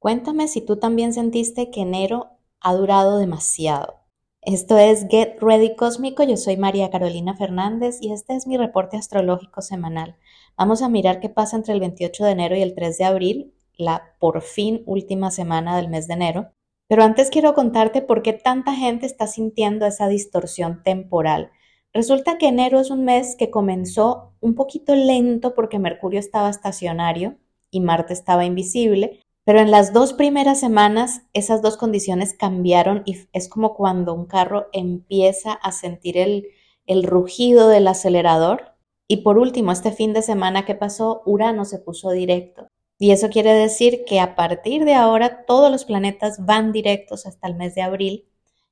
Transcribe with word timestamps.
Cuéntame 0.00 0.48
si 0.48 0.62
tú 0.62 0.78
también 0.78 1.12
sentiste 1.12 1.70
que 1.70 1.82
enero 1.82 2.30
ha 2.58 2.72
durado 2.72 3.18
demasiado. 3.18 3.96
Esto 4.40 4.78
es 4.78 5.06
Get 5.10 5.36
Ready 5.42 5.76
Cósmico, 5.76 6.22
yo 6.22 6.38
soy 6.38 6.56
María 6.56 6.88
Carolina 6.88 7.36
Fernández 7.36 7.98
y 8.00 8.10
este 8.10 8.34
es 8.34 8.46
mi 8.46 8.56
reporte 8.56 8.96
astrológico 8.96 9.60
semanal. 9.60 10.16
Vamos 10.56 10.80
a 10.80 10.88
mirar 10.88 11.20
qué 11.20 11.28
pasa 11.28 11.56
entre 11.56 11.74
el 11.74 11.80
28 11.80 12.24
de 12.24 12.30
enero 12.30 12.56
y 12.56 12.62
el 12.62 12.74
3 12.74 12.96
de 12.96 13.04
abril, 13.04 13.54
la 13.76 14.14
por 14.18 14.40
fin 14.40 14.82
última 14.86 15.30
semana 15.30 15.76
del 15.76 15.90
mes 15.90 16.08
de 16.08 16.14
enero. 16.14 16.50
Pero 16.88 17.02
antes 17.02 17.28
quiero 17.28 17.52
contarte 17.52 18.00
por 18.00 18.22
qué 18.22 18.32
tanta 18.32 18.74
gente 18.74 19.04
está 19.04 19.26
sintiendo 19.26 19.84
esa 19.84 20.08
distorsión 20.08 20.82
temporal. 20.82 21.50
Resulta 21.92 22.38
que 22.38 22.48
enero 22.48 22.80
es 22.80 22.90
un 22.90 23.04
mes 23.04 23.36
que 23.36 23.50
comenzó 23.50 24.32
un 24.40 24.54
poquito 24.54 24.94
lento 24.94 25.52
porque 25.52 25.78
Mercurio 25.78 26.20
estaba 26.20 26.48
estacionario 26.48 27.36
y 27.70 27.80
Marte 27.80 28.14
estaba 28.14 28.46
invisible, 28.46 29.20
pero 29.50 29.62
en 29.62 29.72
las 29.72 29.92
dos 29.92 30.12
primeras 30.12 30.60
semanas 30.60 31.22
esas 31.32 31.60
dos 31.60 31.76
condiciones 31.76 32.34
cambiaron 32.34 33.02
y 33.04 33.26
es 33.32 33.48
como 33.48 33.74
cuando 33.74 34.14
un 34.14 34.26
carro 34.26 34.68
empieza 34.72 35.54
a 35.54 35.72
sentir 35.72 36.18
el, 36.18 36.46
el 36.86 37.02
rugido 37.02 37.66
del 37.66 37.88
acelerador. 37.88 38.76
Y 39.08 39.22
por 39.22 39.38
último, 39.38 39.72
este 39.72 39.90
fin 39.90 40.12
de 40.12 40.22
semana 40.22 40.64
que 40.64 40.76
pasó, 40.76 41.22
Urano 41.26 41.64
se 41.64 41.80
puso 41.80 42.12
directo. 42.12 42.68
Y 42.96 43.10
eso 43.10 43.28
quiere 43.28 43.52
decir 43.52 44.04
que 44.06 44.20
a 44.20 44.36
partir 44.36 44.84
de 44.84 44.94
ahora 44.94 45.44
todos 45.46 45.68
los 45.68 45.84
planetas 45.84 46.46
van 46.46 46.70
directos 46.70 47.26
hasta 47.26 47.48
el 47.48 47.56
mes 47.56 47.74
de 47.74 47.82
abril. 47.82 48.28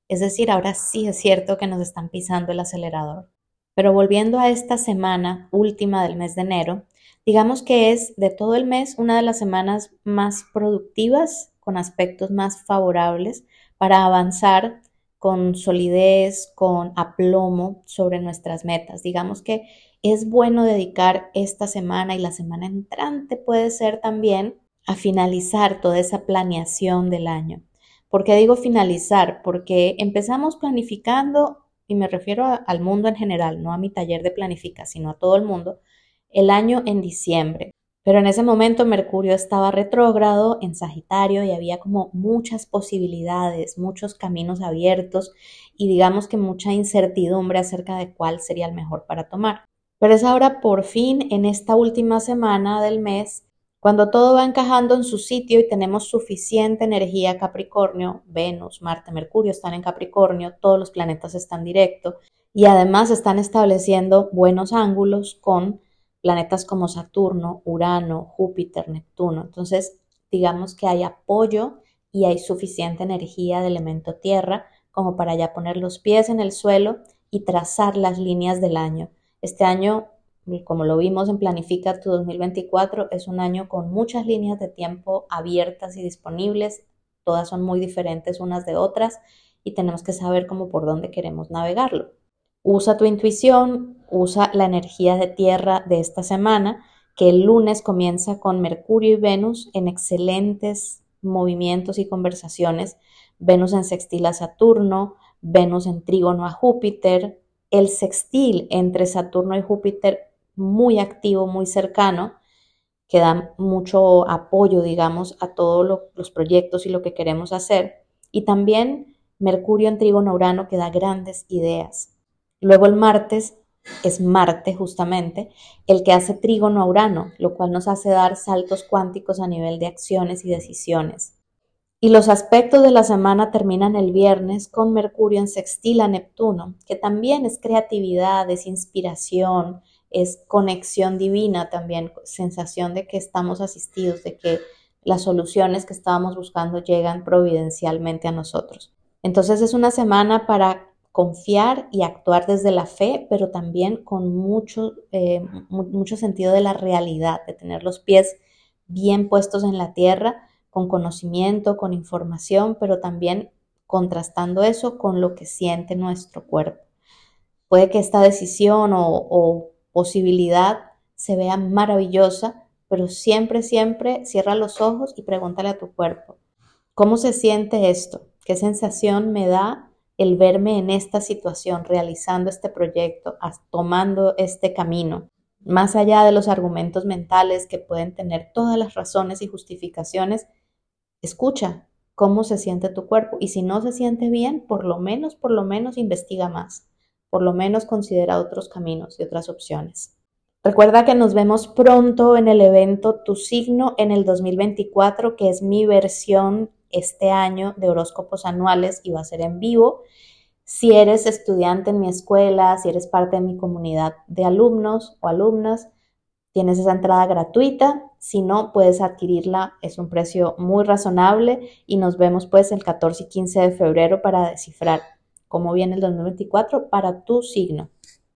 Es 0.06 0.20
decir, 0.20 0.48
ahora 0.48 0.74
sí 0.74 1.08
es 1.08 1.18
cierto 1.18 1.58
que 1.58 1.66
nos 1.66 1.80
están 1.80 2.08
pisando 2.08 2.52
el 2.52 2.60
acelerador. 2.60 3.28
Pero 3.74 3.92
volviendo 3.92 4.38
a 4.38 4.48
esta 4.48 4.78
semana 4.78 5.48
última 5.50 6.04
del 6.04 6.14
mes 6.14 6.36
de 6.36 6.42
enero, 6.42 6.84
Digamos 7.26 7.62
que 7.62 7.92
es 7.92 8.14
de 8.16 8.30
todo 8.30 8.54
el 8.54 8.66
mes 8.66 8.96
una 8.98 9.16
de 9.16 9.22
las 9.22 9.38
semanas 9.38 9.90
más 10.04 10.44
productivas, 10.52 11.52
con 11.60 11.76
aspectos 11.76 12.30
más 12.30 12.64
favorables 12.64 13.44
para 13.76 14.04
avanzar 14.04 14.80
con 15.18 15.54
solidez, 15.54 16.52
con 16.54 16.92
aplomo 16.96 17.82
sobre 17.84 18.20
nuestras 18.20 18.64
metas. 18.64 19.02
Digamos 19.02 19.42
que 19.42 19.68
es 20.02 20.30
bueno 20.30 20.64
dedicar 20.64 21.30
esta 21.34 21.66
semana 21.66 22.14
y 22.14 22.20
la 22.20 22.32
semana 22.32 22.66
entrante 22.66 23.36
puede 23.36 23.70
ser 23.70 24.00
también 24.00 24.54
a 24.86 24.94
finalizar 24.94 25.80
toda 25.80 25.98
esa 25.98 26.24
planeación 26.24 27.10
del 27.10 27.26
año. 27.26 27.62
¿Por 28.08 28.24
qué 28.24 28.36
digo 28.36 28.56
finalizar? 28.56 29.42
Porque 29.42 29.96
empezamos 29.98 30.56
planificando, 30.56 31.58
y 31.86 31.94
me 31.94 32.08
refiero 32.08 32.46
al 32.66 32.80
mundo 32.80 33.08
en 33.08 33.16
general, 33.16 33.62
no 33.62 33.72
a 33.72 33.78
mi 33.78 33.90
taller 33.90 34.22
de 34.22 34.30
planificación, 34.30 35.02
sino 35.02 35.10
a 35.10 35.18
todo 35.18 35.36
el 35.36 35.42
mundo, 35.42 35.80
el 36.30 36.50
año 36.50 36.82
en 36.86 37.00
diciembre. 37.00 37.70
Pero 38.04 38.20
en 38.20 38.26
ese 38.26 38.42
momento 38.42 38.86
Mercurio 38.86 39.34
estaba 39.34 39.70
retrógrado 39.70 40.58
en 40.62 40.74
Sagitario 40.74 41.44
y 41.44 41.50
había 41.50 41.78
como 41.78 42.08
muchas 42.14 42.64
posibilidades, 42.64 43.76
muchos 43.76 44.14
caminos 44.14 44.62
abiertos 44.62 45.32
y 45.76 45.88
digamos 45.88 46.26
que 46.26 46.38
mucha 46.38 46.72
incertidumbre 46.72 47.58
acerca 47.58 47.98
de 47.98 48.14
cuál 48.14 48.40
sería 48.40 48.66
el 48.66 48.74
mejor 48.74 49.04
para 49.06 49.28
tomar. 49.28 49.64
Pero 49.98 50.14
es 50.14 50.24
ahora 50.24 50.60
por 50.60 50.84
fin 50.84 51.28
en 51.30 51.44
esta 51.44 51.76
última 51.76 52.20
semana 52.20 52.82
del 52.82 52.98
mes 52.98 53.44
cuando 53.80 54.10
todo 54.10 54.34
va 54.34 54.44
encajando 54.44 54.94
en 54.96 55.04
su 55.04 55.18
sitio 55.18 55.60
y 55.60 55.68
tenemos 55.68 56.08
suficiente 56.08 56.84
energía 56.84 57.38
Capricornio, 57.38 58.22
Venus, 58.26 58.82
Marte, 58.82 59.12
Mercurio 59.12 59.52
están 59.52 59.74
en 59.74 59.82
Capricornio, 59.82 60.54
todos 60.60 60.80
los 60.80 60.90
planetas 60.90 61.34
están 61.36 61.62
directos 61.62 62.14
y 62.52 62.64
además 62.64 63.10
están 63.10 63.38
estableciendo 63.38 64.30
buenos 64.32 64.72
ángulos 64.72 65.36
con 65.40 65.80
planetas 66.28 66.66
como 66.66 66.88
Saturno, 66.88 67.62
Urano, 67.64 68.26
Júpiter, 68.36 68.86
Neptuno. 68.90 69.44
Entonces, 69.44 69.98
digamos 70.30 70.74
que 70.74 70.86
hay 70.86 71.02
apoyo 71.02 71.78
y 72.12 72.26
hay 72.26 72.38
suficiente 72.38 73.02
energía 73.02 73.62
de 73.62 73.68
elemento 73.68 74.16
tierra 74.16 74.66
como 74.90 75.16
para 75.16 75.34
ya 75.36 75.54
poner 75.54 75.78
los 75.78 75.98
pies 75.98 76.28
en 76.28 76.40
el 76.40 76.52
suelo 76.52 76.98
y 77.30 77.46
trazar 77.46 77.96
las 77.96 78.18
líneas 78.18 78.60
del 78.60 78.76
año. 78.76 79.08
Este 79.40 79.64
año, 79.64 80.08
como 80.64 80.84
lo 80.84 80.98
vimos 80.98 81.30
en 81.30 81.38
Planifica 81.38 81.98
tu 81.98 82.10
2024, 82.10 83.08
es 83.10 83.26
un 83.26 83.40
año 83.40 83.66
con 83.66 83.90
muchas 83.90 84.26
líneas 84.26 84.58
de 84.60 84.68
tiempo 84.68 85.24
abiertas 85.30 85.96
y 85.96 86.02
disponibles. 86.02 86.84
Todas 87.24 87.48
son 87.48 87.62
muy 87.62 87.80
diferentes 87.80 88.38
unas 88.38 88.66
de 88.66 88.76
otras 88.76 89.18
y 89.64 89.72
tenemos 89.72 90.02
que 90.02 90.12
saber 90.12 90.46
cómo 90.46 90.68
por 90.68 90.84
dónde 90.84 91.10
queremos 91.10 91.50
navegarlo. 91.50 92.17
Usa 92.70 92.98
tu 92.98 93.06
intuición, 93.06 93.96
usa 94.10 94.50
la 94.52 94.66
energía 94.66 95.16
de 95.16 95.26
tierra 95.26 95.82
de 95.86 96.00
esta 96.00 96.22
semana, 96.22 96.84
que 97.16 97.30
el 97.30 97.44
lunes 97.44 97.80
comienza 97.80 98.40
con 98.40 98.60
Mercurio 98.60 99.14
y 99.14 99.16
Venus 99.16 99.70
en 99.72 99.88
excelentes 99.88 101.02
movimientos 101.22 101.98
y 101.98 102.06
conversaciones. 102.06 102.98
Venus 103.38 103.72
en 103.72 103.84
sextil 103.84 104.26
a 104.26 104.34
Saturno, 104.34 105.14
Venus 105.40 105.86
en 105.86 106.04
trígono 106.04 106.44
a 106.44 106.50
Júpiter, 106.50 107.40
el 107.70 107.88
sextil 107.88 108.66
entre 108.68 109.06
Saturno 109.06 109.56
y 109.56 109.62
Júpiter 109.62 110.28
muy 110.54 110.98
activo, 110.98 111.46
muy 111.46 111.64
cercano, 111.64 112.34
que 113.08 113.18
da 113.18 113.54
mucho 113.56 114.28
apoyo, 114.28 114.82
digamos, 114.82 115.38
a 115.40 115.54
todos 115.54 116.00
los 116.14 116.30
proyectos 116.30 116.84
y 116.84 116.90
lo 116.90 117.00
que 117.00 117.14
queremos 117.14 117.54
hacer. 117.54 118.04
Y 118.30 118.42
también 118.42 119.16
Mercurio 119.38 119.88
en 119.88 119.96
trígono 119.96 120.32
a 120.32 120.34
Urano 120.34 120.68
que 120.68 120.76
da 120.76 120.90
grandes 120.90 121.46
ideas. 121.48 122.17
Luego 122.60 122.86
el 122.86 122.96
martes 122.96 123.56
es 124.04 124.20
Marte 124.20 124.74
justamente 124.74 125.50
el 125.86 126.02
que 126.02 126.12
hace 126.12 126.34
trígono 126.34 126.82
a 126.82 126.86
Urano, 126.86 127.32
lo 127.38 127.54
cual 127.54 127.72
nos 127.72 127.88
hace 127.88 128.10
dar 128.10 128.36
saltos 128.36 128.84
cuánticos 128.84 129.40
a 129.40 129.46
nivel 129.46 129.78
de 129.78 129.86
acciones 129.86 130.44
y 130.44 130.50
decisiones. 130.50 131.34
Y 132.00 132.10
los 132.10 132.28
aspectos 132.28 132.82
de 132.82 132.92
la 132.92 133.02
semana 133.02 133.50
terminan 133.50 133.96
el 133.96 134.12
viernes 134.12 134.68
con 134.68 134.92
Mercurio 134.92 135.40
en 135.40 135.48
sextil 135.48 136.00
a 136.00 136.06
Neptuno, 136.06 136.74
que 136.86 136.94
también 136.94 137.44
es 137.44 137.58
creatividad, 137.60 138.48
es 138.50 138.66
inspiración, 138.66 139.80
es 140.10 140.44
conexión 140.46 141.18
divina 141.18 141.70
también, 141.70 142.12
sensación 142.24 142.94
de 142.94 143.08
que 143.08 143.16
estamos 143.16 143.60
asistidos, 143.60 144.22
de 144.22 144.36
que 144.38 144.60
las 145.02 145.22
soluciones 145.22 145.86
que 145.86 145.92
estábamos 145.92 146.36
buscando 146.36 146.82
llegan 146.82 147.24
providencialmente 147.24 148.28
a 148.28 148.32
nosotros. 148.32 148.92
Entonces 149.24 149.60
es 149.60 149.74
una 149.74 149.90
semana 149.90 150.46
para 150.46 150.87
confiar 151.18 151.88
y 151.90 152.04
actuar 152.04 152.46
desde 152.46 152.70
la 152.70 152.86
fe, 152.86 153.26
pero 153.28 153.50
también 153.50 154.04
con 154.04 154.36
mucho, 154.36 154.92
eh, 155.10 155.44
mucho 155.68 156.16
sentido 156.16 156.52
de 156.52 156.60
la 156.60 156.74
realidad, 156.74 157.40
de 157.44 157.54
tener 157.54 157.82
los 157.82 157.98
pies 157.98 158.36
bien 158.86 159.28
puestos 159.28 159.64
en 159.64 159.78
la 159.78 159.94
tierra, 159.94 160.46
con 160.70 160.86
conocimiento, 160.86 161.76
con 161.76 161.92
información, 161.92 162.76
pero 162.78 163.00
también 163.00 163.50
contrastando 163.84 164.62
eso 164.62 164.96
con 164.96 165.20
lo 165.20 165.34
que 165.34 165.44
siente 165.44 165.96
nuestro 165.96 166.46
cuerpo. 166.46 166.84
Puede 167.66 167.90
que 167.90 167.98
esta 167.98 168.20
decisión 168.20 168.92
o, 168.92 169.08
o 169.08 169.72
posibilidad 169.90 170.92
se 171.16 171.34
vea 171.34 171.56
maravillosa, 171.56 172.68
pero 172.86 173.08
siempre, 173.08 173.64
siempre 173.64 174.24
cierra 174.24 174.54
los 174.54 174.80
ojos 174.80 175.14
y 175.16 175.22
pregúntale 175.22 175.70
a 175.70 175.80
tu 175.80 175.92
cuerpo, 175.92 176.36
¿cómo 176.94 177.16
se 177.16 177.32
siente 177.32 177.90
esto? 177.90 178.28
¿Qué 178.44 178.54
sensación 178.54 179.32
me 179.32 179.48
da 179.48 179.87
el 180.18 180.36
verme 180.36 180.78
en 180.78 180.90
esta 180.90 181.20
situación, 181.20 181.84
realizando 181.84 182.50
este 182.50 182.68
proyecto, 182.68 183.38
tomando 183.70 184.34
este 184.36 184.74
camino, 184.74 185.30
más 185.64 185.96
allá 185.96 186.24
de 186.24 186.32
los 186.32 186.48
argumentos 186.48 187.04
mentales 187.04 187.66
que 187.66 187.78
pueden 187.78 188.14
tener 188.14 188.50
todas 188.52 188.76
las 188.76 188.94
razones 188.94 189.42
y 189.42 189.46
justificaciones, 189.46 190.46
escucha 191.22 191.88
cómo 192.16 192.42
se 192.42 192.58
siente 192.58 192.88
tu 192.88 193.06
cuerpo 193.06 193.36
y 193.38 193.48
si 193.48 193.62
no 193.62 193.80
se 193.80 193.92
siente 193.92 194.28
bien, 194.28 194.66
por 194.66 194.84
lo 194.84 194.98
menos, 194.98 195.36
por 195.36 195.52
lo 195.52 195.62
menos 195.62 195.96
investiga 195.96 196.48
más, 196.48 196.88
por 197.30 197.42
lo 197.42 197.52
menos 197.52 197.84
considera 197.84 198.40
otros 198.40 198.68
caminos 198.68 199.20
y 199.20 199.22
otras 199.22 199.48
opciones. 199.48 200.16
Recuerda 200.64 201.04
que 201.04 201.14
nos 201.14 201.32
vemos 201.32 201.68
pronto 201.68 202.36
en 202.36 202.48
el 202.48 202.60
evento 202.60 203.22
Tu 203.24 203.36
signo 203.36 203.94
en 203.98 204.10
el 204.10 204.24
2024, 204.24 205.36
que 205.36 205.48
es 205.48 205.62
mi 205.62 205.86
versión 205.86 206.70
este 206.90 207.30
año 207.30 207.74
de 207.76 207.88
horóscopos 207.88 208.44
anuales 208.44 209.00
y 209.02 209.12
va 209.12 209.20
a 209.20 209.24
ser 209.24 209.40
en 209.40 209.60
vivo. 209.60 210.02
Si 210.64 210.94
eres 210.94 211.26
estudiante 211.26 211.90
en 211.90 212.00
mi 212.00 212.08
escuela, 212.08 212.76
si 212.78 212.88
eres 212.88 213.06
parte 213.06 213.36
de 213.36 213.42
mi 213.42 213.56
comunidad 213.56 214.14
de 214.26 214.44
alumnos 214.44 215.16
o 215.20 215.28
alumnas, 215.28 215.88
tienes 216.52 216.78
esa 216.78 216.92
entrada 216.92 217.26
gratuita. 217.26 218.04
Si 218.18 218.42
no, 218.42 218.72
puedes 218.72 219.00
adquirirla, 219.00 219.74
es 219.80 219.98
un 219.98 220.08
precio 220.08 220.54
muy 220.58 220.84
razonable 220.84 221.70
y 221.86 221.96
nos 221.96 222.18
vemos 222.18 222.46
pues 222.46 222.72
el 222.72 222.84
14 222.84 223.24
y 223.24 223.28
15 223.28 223.60
de 223.60 223.70
febrero 223.72 224.22
para 224.22 224.50
descifrar 224.50 225.00
cómo 225.46 225.72
viene 225.72 225.94
el 225.94 226.00
2024 226.00 226.90
para 226.90 227.24
tu 227.24 227.42
signo. 227.42 227.90